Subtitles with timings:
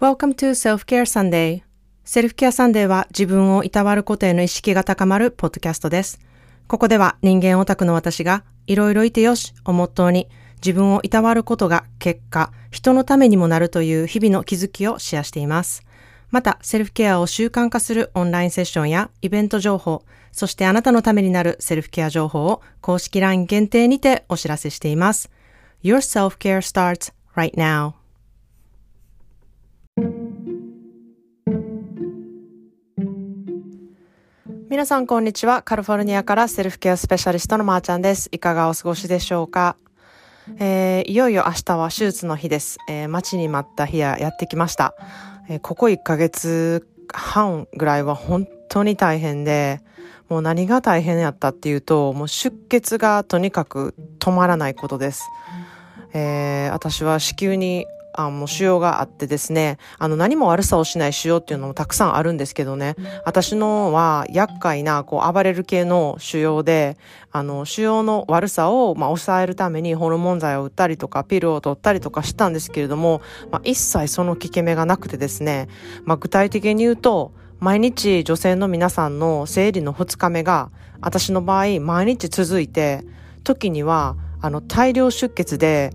[0.00, 1.62] Welcome to Self-Care Sunday.
[2.04, 6.20] セルフケアサンデーは自分をいたわることへの意識が高まるポッドキャストです。
[6.68, 10.28] ここでは人間オタクの私がいろいろいてよしをモットーに
[10.64, 15.82] 自分をいたわることが結果、人のためにもなるという日々の気づきをシェアしています。
[16.30, 25.28] また、セルフケアを習慣化するオンラインセッションやイベント情報、そしてあなたのためになるセルフケア情報を公式 LINE 限定にてお知らせしています。
[25.82, 27.97] Your self-care starts right now.
[34.70, 35.62] 皆さんこんにちは。
[35.62, 38.28] カリフォルニアからセルフケアスペシャリストのまーちゃんです。
[38.32, 39.76] いかがお過ごしでしょうか？
[40.58, 42.76] えー、いよいよ明日は手術の日です。
[42.86, 44.94] えー、待ちに待った日がやってきました。
[45.48, 49.80] えー、ここ1ヶ月半ぐらいは本当に大変で、
[50.28, 55.24] もう何が大変やったっていうと、もう出血がとにかく止まらないことです。
[56.12, 57.86] えー、私は子宮に
[58.18, 66.96] あもう腫瘍があってですね、あの何も悪さをしない腫瘍っていうのもたくさんあるんですけどね、私のは厄介なこう暴れる系の腫瘍で、
[67.30, 75.68] あの腫瘍の悪さをまあ抑えるためにホルモン剤を打ったりとかピルを取ったりとかしたんですけれども、まあ、一切その効き目がなくてですね、
[76.04, 83.04] まあ、具体的に言うと、毎日女性の皆さんの生理の2日目が、私の場合毎日続いて、
[83.44, 85.92] 時にはあの大量出血で、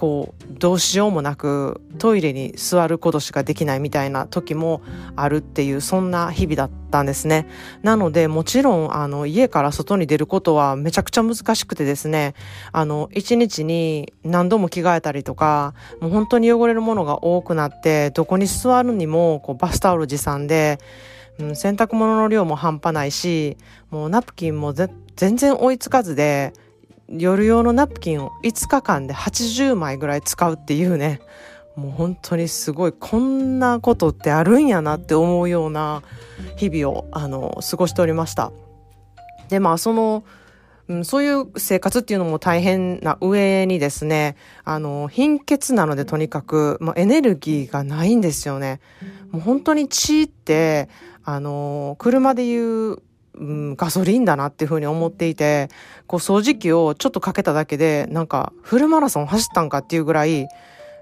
[0.00, 4.80] こうどうしようもなくトイレに座ることしかできないみたいな時も
[5.14, 7.46] あるっていうそんな日々だったんですね。
[7.82, 12.32] なのでもちろんあの家から外に出ることはめちゃくちゃ難しくてですね、
[12.72, 20.78] あの一日に何度も着替えたりとか、もう本当に汚れるものが多くなってどこに座るにもこうバスタオル持参で、
[21.38, 23.58] うん、洗濯物の量も半端ないし、
[23.90, 26.54] もうナプキンも全然追いつかずで、
[27.10, 31.20] 夜用のナプキンを5日間で80枚ぐらい使うっていうね
[31.76, 36.02] もう本当にすごいこんなことってあるんやなって思うような
[36.56, 38.52] 日々をあの過ごしておりました
[39.48, 40.24] でまあその
[40.90, 44.34] うん、そういう生活っていうのも大変な上にですね、
[44.64, 48.80] あの、貧血なのでとにかく、まあ、エネルギーがないんですよね。
[49.30, 50.88] もう本当に血って、
[51.22, 53.02] あの、車で言う
[53.40, 55.68] うん、ガソリンだなっていうふうに思っていて、
[56.06, 60.46] こう掃除機をちょっとかけただけで、なんかフルマラソン走ったんかっていうぐらい、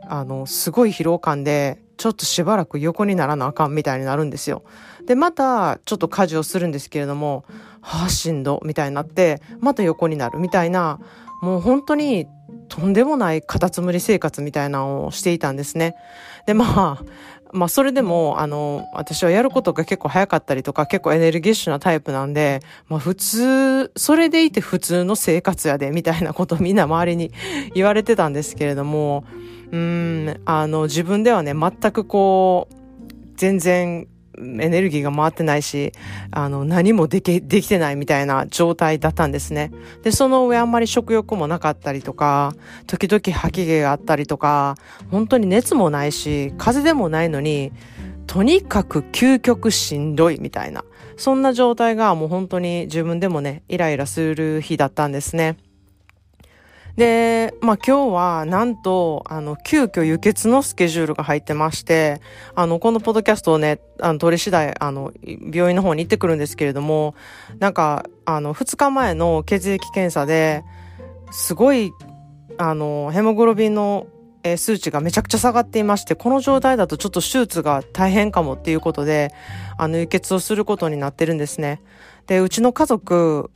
[0.08, 4.62] あの、すごい疲労感で、ちょっとしばらく横にならなあかんみたいになるんですよ。
[5.04, 7.44] で、またちょっと家事をするんですけれども、
[7.80, 11.00] はあ、しんど、みたいになって、また横になるみたいな、
[11.42, 12.28] もう本当に
[12.68, 15.96] とんでもないカタツムリ生活みたいなのをしていたんですね。
[16.46, 17.04] で、まあ、
[17.52, 27.32] まあそれでも、あの、私はやることが結構早かったりとか、結構エネルギッシュなタイプなんで、まあ普通、それでいて普通の生活やで、みたいなことみんな周りに
[27.74, 29.24] 言われてたんですけれども、
[29.70, 32.74] うん、あの、自分ではね、全くこう、
[33.36, 34.08] 全然
[34.60, 35.92] エネルギーが回ってないし、
[36.30, 39.70] あの、何もでき、できてないみたいな状態だったんですね。
[40.02, 42.54] で、その上あんまり食欲もなかったりとか、
[42.86, 44.76] 時々吐き気があったりとか、
[45.10, 47.72] 本当に熱もないし、風邪でもないのに、
[48.26, 50.84] とにかく究極しんどいみたいな。
[51.16, 55.56] そんな状態がもう本当に自分でもね、イライラする日だったんですね。
[56.98, 62.20] で、まあ今日はなんと、あの、急遽輸血のスケジュールが入ってまして、
[62.56, 67.14] あの、このポッドキャストをね、あの、取り次第、あの、病院の方に行ってくるんですけれども、
[67.60, 70.64] なんか、あの、2日前の血液検査で、
[71.30, 71.92] すごい、
[72.56, 74.08] あの、ヘモグロビンの
[74.42, 79.32] え数値がめちゃくちゃ下がっていまして、この状態だとちょっと手術が大変かもっていうことで、
[79.76, 81.80] あの、輸血をすることになってるんですね。
[82.26, 83.52] で、うちの家族、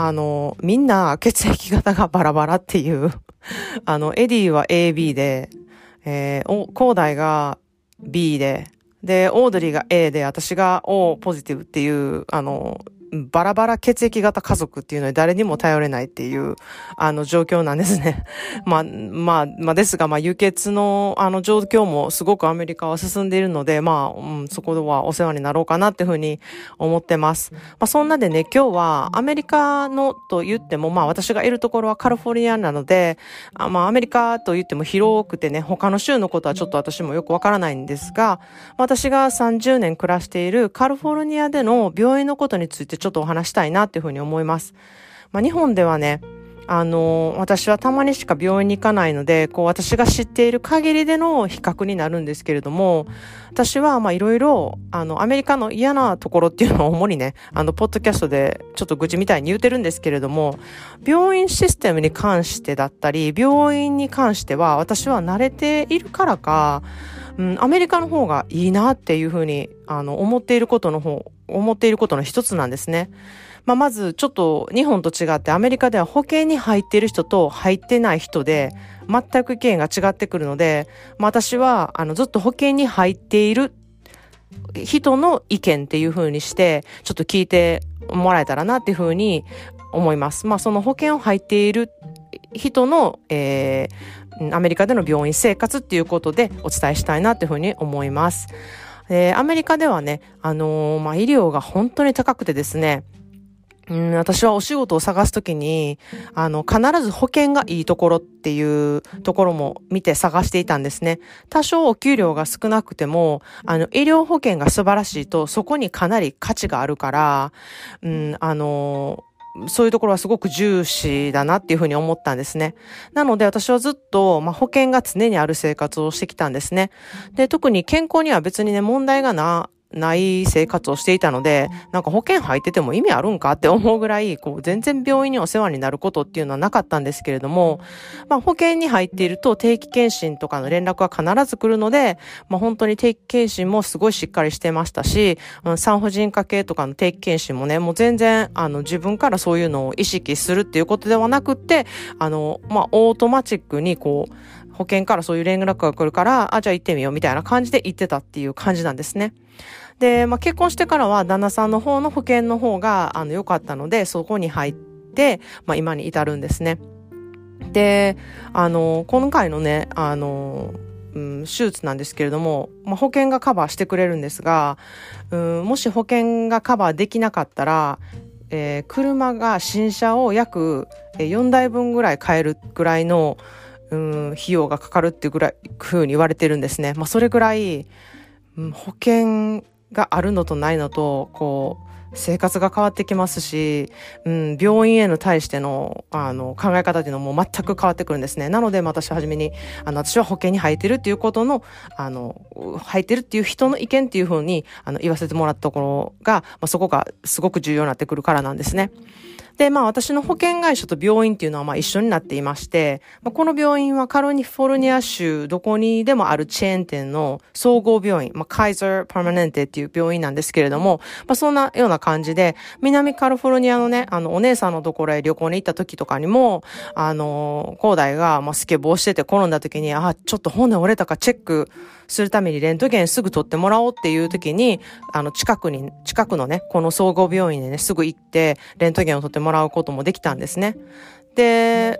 [0.00, 3.10] あの、みんな血液型がバラバラっていう。
[3.84, 5.50] あの、エディは AB で、
[6.04, 7.58] えー、お、コーダイが
[8.00, 8.68] B で、
[9.02, 12.78] で、オードリーが A で、私が O ポジティブっていう、あの、
[13.12, 16.56] バラバラ血液型家族っていうのに誰にも頼れないっていう、
[16.96, 18.24] あの状況なんですね。
[18.66, 26.40] まあ、まあ、まあですが、まあ輸血のあの状況もすごくアメリカは進んでいるので、まあ、うん、そこはお世話になろうかなっていうふうに
[26.78, 27.52] 思ってます。
[27.52, 33.18] まあそんなでね、今日はアメリカのと言っても、まあ私がいるところはカリフォルニアなので、
[33.54, 38.40] あまあアメリカと言っても広くてね、他の州のことはちょっと私もよくわからないんですが、
[38.76, 44.74] 私が30年暮らしているカリフォルニアでの病院のことについてちょっとお話したいなっていうふうに思います。
[45.32, 46.20] まあ、日本ではね、
[46.70, 53.06] あの、私はたまにしか病院に行かないので、こう私が知っている限りでの比較になるんですけれども、
[53.50, 60.58] 私はまあいろいろ、あの、アメリカの嫌なところっていうのを主にね、あの、ポッドキャストでちょっと愚痴みたいに言うてるんですけれども、
[61.02, 66.82] 病院システムに関してだったり、病院に関しては私は慣れているからか、
[67.38, 73.10] うん、アメリカの方がいいなっていうふうに、あの、思っていることの方、思っていることの一つなんですね。
[73.64, 78.70] まあ、まずちょっと日本と違ってアメリカでは保険に入っている人と入ってない人で
[79.08, 80.88] 全く意見が違ってくるので、
[81.18, 83.74] まあ、私はあのずっと保険に入っている
[84.74, 89.44] 人の意見っていう風にしてちょっと聞いてもらえたらなっていう風に
[89.92, 90.46] 思います。
[90.46, 91.90] まあその保険を入っている
[92.54, 98.48] 人の、えー、アメリカでの病院生活っていうことでお伝えしたいなっていうふうに思います。
[99.10, 103.04] えー、アメリカではね、あのー、まあ、医療が本当に高くてですね、
[103.90, 105.98] うん、私はお仕事を探すときに、
[106.34, 111.20] あの、必ず保険がいいところっていうところも見て探していたんですね。
[111.48, 117.52] 多少お給料が少なくても、あの、医療保険が素晴らしいと、そこにかなり価値があるから、
[118.02, 119.24] うん、あの、
[119.66, 122.74] そういうところはすごく重視だなっていうふうに思ったんですね。
[123.12, 126.90] なので私はずっと、まあ、保険が常にある生活をしてきたんですね。
[127.34, 137.80] で、特に健康には別にね、問題がな、ない生活をしていたので、なんか保険入ってても意味あるんかって思うぐらい、こう、全然病院にお世話になることっていうのはなかったんですけれども、
[138.28, 142.18] まあ保険に入っていると定期検診とかの連絡は必ず来るので、
[142.50, 145.38] まあ本当に定期検診もすごいしっかりしてましたし、
[145.76, 151.86] 産婦人科系とかの定期検診もね、もう全然、あの、自分からそういうのを意識するっていうことではなくって、
[152.18, 154.34] あの、まあオートマチックにこう、
[154.78, 159.34] 保険からそういう連絡が来るから、あ、じゃあ行ってみようみたいな感じで行ってたっていう感じなんですね。
[159.98, 166.78] で、まあ、結婚してからは旦那さんの方の保険の方が、あの、良かったので、そこに入って、まあ、今に至るんですね。
[167.72, 168.16] で、
[168.52, 170.74] あの、今回のね、あの、
[171.12, 174.78] うん、手術なんですけれども、まあ、保険がカバーしてくれるんですが、
[175.32, 177.98] うん、もし保険がカバーできなかったら、
[178.50, 183.38] えー、車が新車を約4台分ぐらい買えるぐらいの、
[183.90, 186.94] うん、費用がかかるっていうぐらい、ふうに言われてるんですね。
[186.96, 187.86] まあ、それぐらい、
[188.56, 193.92] うん、保険があるのとないのと、こう、生活が変わってきますし、
[194.24, 198.48] うん、病院への対しての、あの、考え方っていうのも全く変わってくるんですね。
[198.48, 199.52] なので、私はじめに、
[199.84, 201.62] あの、私は保険に入ってるっていうことの、
[201.96, 202.40] あの、
[202.78, 208.90] 入ってるっていう人の意見っていうふうに、あの、言わせてもらったところが、まあ、そこがすごく重要になってくるからなんですね。
[209.58, 226.62] で、まあ私の保険会社と病院っていうのはまあ一緒になっていまして、まあ、この病院はカリフォルニア州どこにでもあるチェーン店の総合病院、まあカイザーパーマネンテっていう病院なんですけれども、まあそんなような感じで、南カリフォルニアのね、あのお姉さんのところへ旅行に行った時とかにも、
[226.94, 231.68] あの、高大がまあスケボーしてて転んだ時に、あ、ちょっと骨折れたかチェック
[232.06, 234.80] するためにレントゲンすぐ取ってもらおうっていう時に、
[235.12, 240.76] あの近くに、近くのね、この総合病院でね、すぐ行ってレントゲンを取ってもらもらうこともできたんですね。
[241.34, 241.98] で、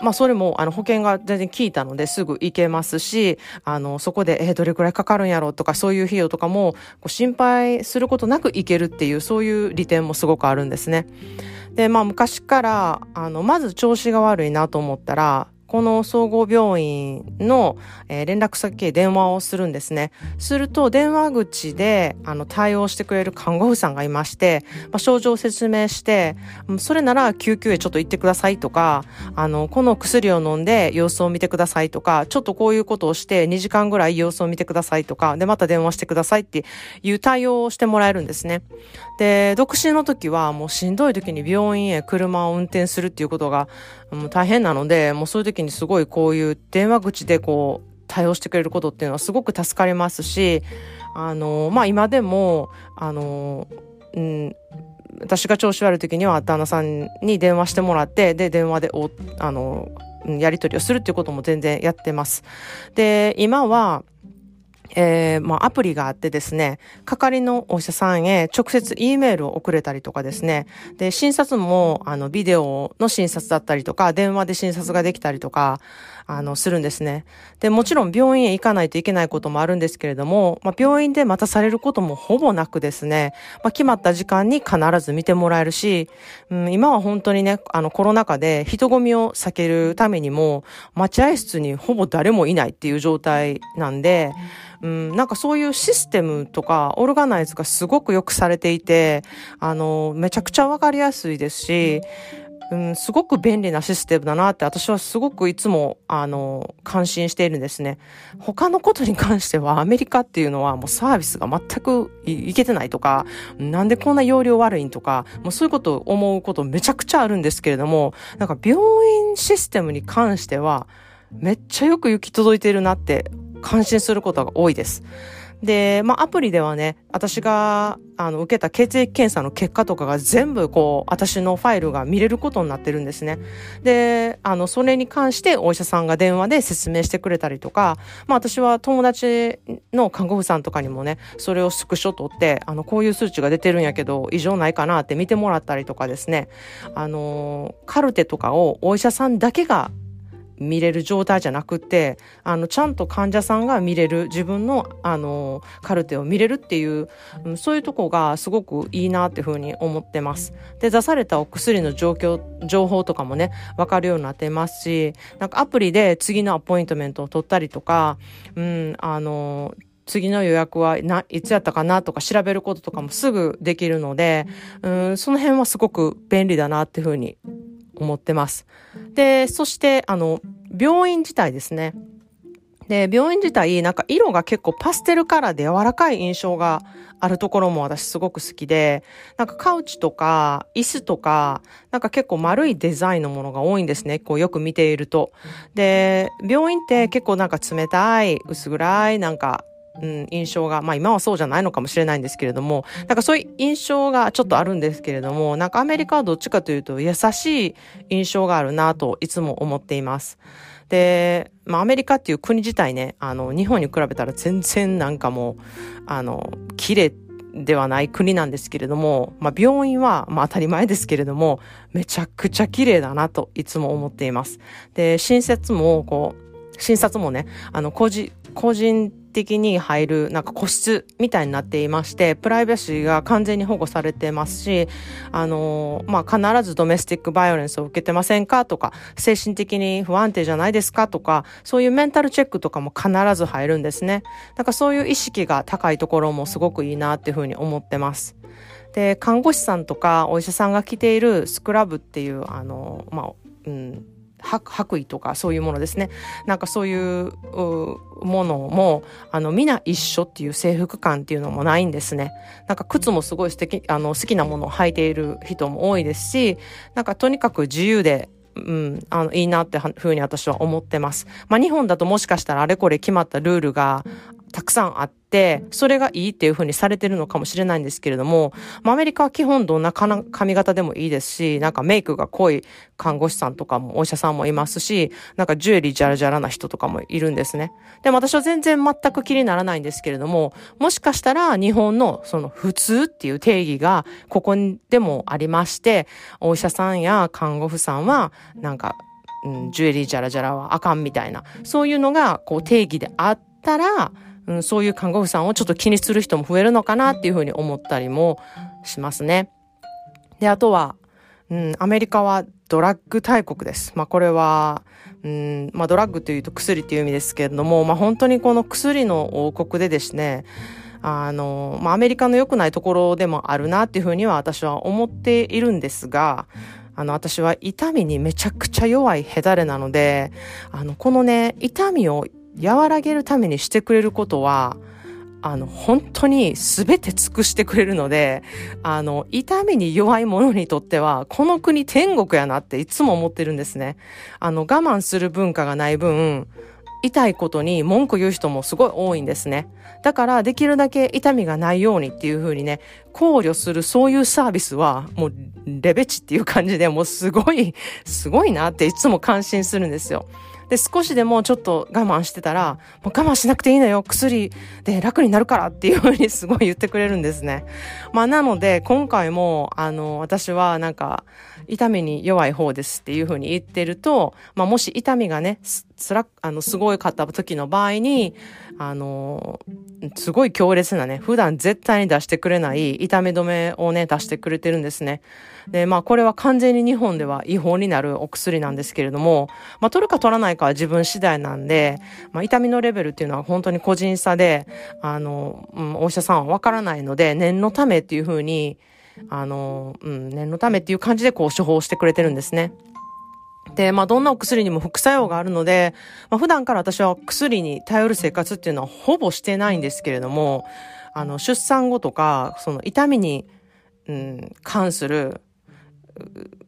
[0.00, 11.06] まあそれもあの保険が全然効いたのですぐ行けますし、あのそこでえー、どれくらいかかるんやろうとかそういう費用とかもこう心配することなく行けるっていうそういう利点もすごくあるんですね。
[11.74, 17.76] で、まあ昔からあのまず調子が悪いなと思ったらこの総合病院の、
[18.08, 20.12] えー、連絡先へ電話をするんですね。
[20.38, 26.36] すると、電話口で、あの、対応してくれる看護婦さんがいまして、まあ、症状を説明して、
[26.78, 29.02] それなら救急へちょっと行ってくださいとか、
[29.34, 36.64] あの、この薬を飲んで様子を見てくださいとか、ちょっとこういうことをして2時間ぐらい様子を見てくださいとか、で、また電話してくださいって
[37.02, 38.62] いう対応をしてもらえるんですね。
[39.18, 43.68] で、独身の時はもうしんどい時に病院へ車を運転するっていうことが
[44.10, 50.62] もう大変なので、もうそういう時にすごいこういう電話口でこう、対応してくれることっていうのはすごく助かりますし、
[51.14, 53.66] あの、まあ、今でも、あの、
[54.14, 54.56] うん、
[55.20, 59.88] 私が調子悪い時には旦那さんに電話してもらって、で、電話でお、あの、
[60.26, 62.44] やり取りをするっていうことも全然やってます。
[62.94, 64.04] で、今は、
[64.94, 70.66] えー、まあ、アプリがあってですね、係のお医者さんへ直接 E メールを送れたりとかですね、
[70.98, 75.80] で、診察も、あの、ビデオの診察だったりとか、電話で診察ができたりとか、
[76.26, 77.24] あの、するんですね。
[77.60, 86.08] で、もちろん病院へ行かないといけないこともあるんですけれども、まあ、病院で待たされることもほぼなくですね、まあ、決まった時間に必ず見てもらえるし、
[86.50, 94.32] うん、今は本当にね、あの、コロナ禍で人混みを避けるためにも、待合室にほぼ誰もいないっていう状態なんで、
[94.84, 99.22] うん、なんかそういうシステムとか、オルガナイズがすごくよくされていて、
[99.58, 102.02] あの、めちゃくちゃわかりやすいですし、
[102.70, 107.96] うん、すごく便利なシステムだなって私はすごくいつも、あの、感心しているんですね。
[108.38, 113.24] 他のことに関してはアメリカっていうのはもうサービスが全くいけてないとか、
[113.58, 118.82] なんでこんな容量悪いんとか、もうそういうことを思うことめちゃくちゃあるんですけれども、なんか病
[119.30, 120.86] 院システムに関しては
[121.30, 123.30] めっちゃよく行き届いてるなって
[123.64, 125.02] 感心することが多いです。
[125.62, 133.38] で、まあ、アプリではね、私が、あの、受けた血液検査の結果とかが全部、こう、私のファイルが見れることになってるんですね。
[133.82, 139.58] で、あの、それに関してお医者さんが電話で説明してくれたりとか、まあ、私は友達
[139.94, 146.48] の看護婦さんとかにもね、それをスクショ取って、あの、こういう数値が出てるんやけど、異常ないかなって見てもらったりとかですね、
[146.94, 149.90] あの、カルテとかをお医者さんだけが
[150.64, 157.08] 見れる状態じゃなくて、あの、ちゃんと患者さんが見れる、自分の、あの、カルテを見れるっていう、
[157.44, 160.52] うん、そういうとこがすごくいいなっていうふうに思ってます。
[160.80, 168.18] で、出されたお薬の状況、情報とかもね、わかるようになってますし、なんかアプリで次のアポイントメントを取ったりとか、
[168.56, 169.74] うん、あの、
[170.06, 174.46] 次の予約はいつやったかなとか調べることとかもすぐできるので、
[174.82, 177.38] うん、その辺はすごく便利だなっていうふうに
[178.02, 178.66] 思ってます。
[179.14, 180.40] で、そして、あの、
[180.76, 181.94] 病院自体ですね。
[182.88, 186.82] で、病院自体、なんか色が結構パステルカラーで柔らかい印象が
[187.20, 189.02] あるところも私すごく好きで、
[189.38, 194.18] なんかカウチとか椅子とか、なんか結構丸いデザインのものが多いんですね。
[194.18, 195.32] こうよく見ていると。
[195.74, 199.64] で、病院って結構なんか冷たい、薄暗い、なんか
[200.02, 207.74] うん、印象が、まあ今はそうじゃないのかもしれないんですけれども、なんかそういう印象がちょっとあるんですけれども、なんかアメリカはどっちかというと優しい
[208.10, 210.38] 印象があるなといつも思っています。
[210.88, 215.56] で、まあアメリカっていう国自体ね、あの、日本に比べたら全然なんかもう、
[216.06, 217.12] あの、綺麗
[217.54, 221.60] ではない国なんですけれども、まあ病院は、まあ当たり前ですけれども、
[221.92, 224.58] めちゃくちゃ綺麗だなといつも思っています。
[224.94, 234.88] で、診察も、こう、診察もね、あの、個人、個人的に入るなんか個室みたいになっていまして、プライバシーが完全に保護されてますし、
[235.32, 244.22] あのー、まあ、必ずドメスティックバイオレンスを受けてませんかとか、精神的に不安定じゃないですかとか、そういうメンタルチェックとかも必ず入るんですね。
[244.54, 248.36] だからそういう意識が高いところもすごくいいなっていうふうに思ってます。
[248.94, 253.32] で、看護師さんとかお医者さんが着ているスクラブっていう、あの、まあ、
[253.66, 254.04] うん、
[254.44, 256.10] 白衣とかそういうものですね。
[256.46, 257.32] なんかそういう
[258.22, 262.32] ものも、あの、皆一緒っていう制服感っていうのもないんですね。
[262.68, 266.58] なんか靴もすごい素敵、あの、好きなものを履いている人も多いですし、
[266.94, 271.26] なんかとにかく自由で、うん、あの、いいなってふうに私は思ってます。
[271.48, 274.04] まあ、日本だともしかしたらあれこれ決まったルールが
[274.54, 278.52] たくさんあって、それがいいっていう風にされてるのかもしれないんですけれども、
[278.84, 282.62] まあ、アメリカは基本どんな髪型でもいいですし、なんかメイクが濃い
[282.96, 287.72] 看護師さんとかもお医者さんもいますし、なんかジュエリージャラジャラな人とかもいるんですね。
[288.04, 296.06] でも私は全然全く気にならないんですけれども、もしかしたら日本のその普通っていう定義がここにでもありまして、
[296.38, 298.94] お医者さんや看護婦さんはなんか、
[299.44, 304.12] うん、ジュエリージャラジャラはあかんみたいな、そういうのがこう定義であったら、
[304.46, 308.38] うん、そういう看護婦さんをちょっと気にする人も増えるのかなっていうふうに思ったりも
[308.84, 309.50] しますね。
[310.40, 310.96] で、あとは、
[311.50, 313.92] うん、アメリカはドラッグ大国です。
[313.94, 314.82] まあこれは、
[315.22, 320.44] うん、まあドラッグというと薬っていう意味ですけれども、まあ本当にこの薬の王国でですね、
[321.02, 326.46] あの、まあアメリカの良くないところでもあるなっていうふうには私は思っているんですが、
[326.96, 330.32] あの、私は痛みにめちゃくちゃ弱いヘダレなので、
[330.70, 332.24] あの、このね、痛みを
[332.62, 334.76] 和らげるためにしてくれることは、
[335.46, 338.42] あの、本当に全て尽くしてくれるので、
[338.82, 343.98] あの、痛みに弱い者にとっては、この国天国やなっていつも思ってるんですね。
[344.40, 346.48] あの、我慢する文化がない分、
[347.02, 349.68] 痛いことに文句言う人もすごい多いんですね。
[350.02, 352.80] だから、できるだけ痛みがないようにっていう風にね、
[353.12, 355.34] 考慮するそういうサービスは、もう、
[355.66, 357.74] レベチっていう感じで、もうすごい、
[358.06, 360.26] すごいなっていつも感心するんですよ。
[360.68, 364.50] で、少しでもちょっと我慢してたら、もう我慢しなくていいのよ、薬
[364.84, 367.64] で楽になるからっていうふうにすごい言ってくれるんですね。
[368.12, 371.24] まあなので、今回も、あの、私はなんか、
[371.68, 375.58] 痛みに弱い方ですっていうふうに言ってると、まあもし痛みがね、
[375.96, 378.34] つら、あの、すごいかった時の場合に、
[378.78, 379.60] あの、
[380.16, 385.20] すごい強烈なね、普段絶対に出してくれない痛み止めをね、出してくれてるんですね。
[385.68, 389.48] で、まあこれは完全に日本では違法になるお薬なんですけれども、
[389.80, 392.00] まあ取るか取らないかは自分次第なんで、
[392.32, 394.66] まあ痛みのレベルっていうのは本当に個人差で、
[395.00, 398.78] あの、うん、お医者さんはわからないので、念のためっていうふうに、
[399.28, 402.72] あの、うん、念のためっていう感じでこう処方してくれてるんですね。
[403.74, 405.94] で、まあ、どんなお薬にも副作用があるので、
[406.30, 410.64] まあ、普段から私は薬に頼る生活っていうのはほぼしてないんですけれども、
[411.14, 413.46] あの、出産後とか、その痛みに、
[414.06, 415.40] うん、関する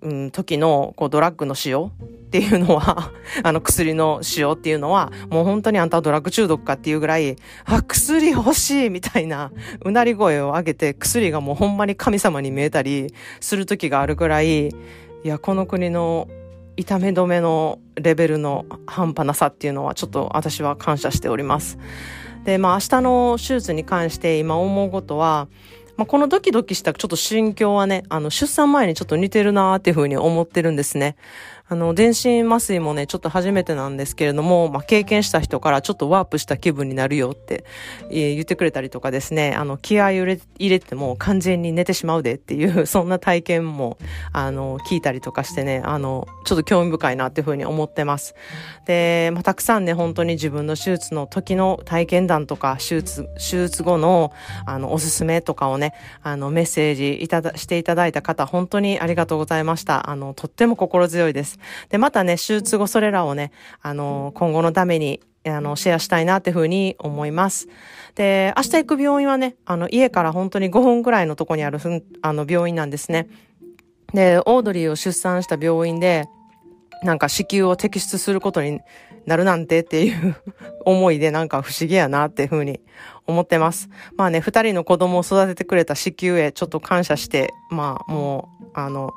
[0.02, 3.12] うん、時のこうドラッグの使用っていうのは
[3.44, 9.52] あの薬の使用っていうのは、もう本当にあんたはドラッグ中毒かっていうぐらい、あ、薬欲しいみたいな、
[9.84, 14.72] うなり声を上げて、薬がもうほんまに神様に見えたりする時があるぐらい、い
[15.24, 16.28] や、この国の
[16.76, 21.78] 痛め止めのレベルの半端なさっていうのはちょっと私は感謝しております。
[22.44, 25.48] で、まあ明日の手術に関して今思うことは、
[25.96, 31.16] まあ、このドキドキしたちょっと心境はね、あの、出産前にちょっと似てるなーっていうふうに思ってるんですね。
[31.68, 37.64] あの、全身麻酔もね、ちょっと初めてなんですけれども、まあ、経験した人からちょっとワープした気分になるよって、
[38.11, 43.99] えー、言ってくれたりとかですね、あの、気合入れ入れても完全に寝てしまうでっていう、 そんな体験も、
[44.32, 48.37] あの、聞いたりとかしてね、あの、ちょっと興味深いなっていうふうに思ってます。
[48.87, 54.32] で、まあ、たくさんね、本当に自分の手術の時の体験談とか、手術、手術後の、
[54.66, 60.08] あの、おすすめとかをね、あの、メッセージいただ、していただいた方、本当にありがとうございました。
[60.08, 61.55] あの、とっても心強いです。。
[61.88, 67.68] で、またね、手術後それらをね、あの、今後のために、あの、シェアしたいなっていうふうに思います。
[68.14, 71.78] で、明日行く病院はね、あの、家から本当に5分くらいのとこにある、
[72.22, 73.28] あの、病院なんですね。
[74.12, 76.26] で、オードリーを出産した病院で、
[77.02, 78.80] なんか子宮を摘出することに
[79.26, 80.36] なるなんてっていう
[80.86, 82.80] 思いでなんか不思議やなっていうふうに
[83.26, 83.88] 思ってます。
[84.16, 89.10] まあね、二人の子供を育ててくれた子宮へちょっと感謝して、まあもう、あの、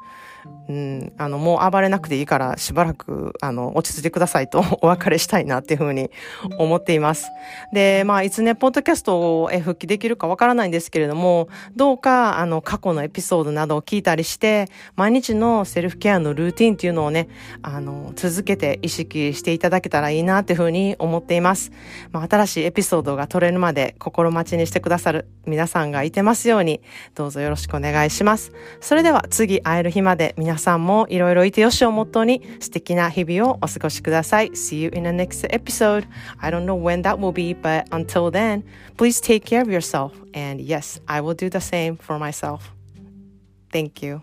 [0.67, 6.12] うん、あの、もう暴れなくていいからしばらく、あの、落ち着いてくださいとお別れしたいなっていうふうに
[6.58, 7.27] 思っています。
[7.74, 17.29] で、まあ、いつね、ポッドキャストを復帰できるかわからないんですけれども、どうか、あの、過去のエピソードなどを聞いたりして、毎日のセルフケアのルーティンっていうのをね、
[17.63, 21.72] あの、続けて意識していただけたらいいなっていうふうに思っています。
[22.12, 26.81] まあ、新しいエピソードが取れるまで心待ちにしてくださる皆さんがいてますように、
[27.15, 28.51] どうぞよろしくお願いします。
[28.81, 34.50] それでは次会える日までで皆さんもいろいろいてよしをもとに素敵な日々をお過ごしください。
[34.51, 36.07] See you in the next episode.
[36.39, 38.63] I don't know when that will be, but until then,
[38.98, 40.13] please take care of yourself.
[40.33, 42.71] And yes, I will do the same for myself.
[43.71, 44.21] Thank you.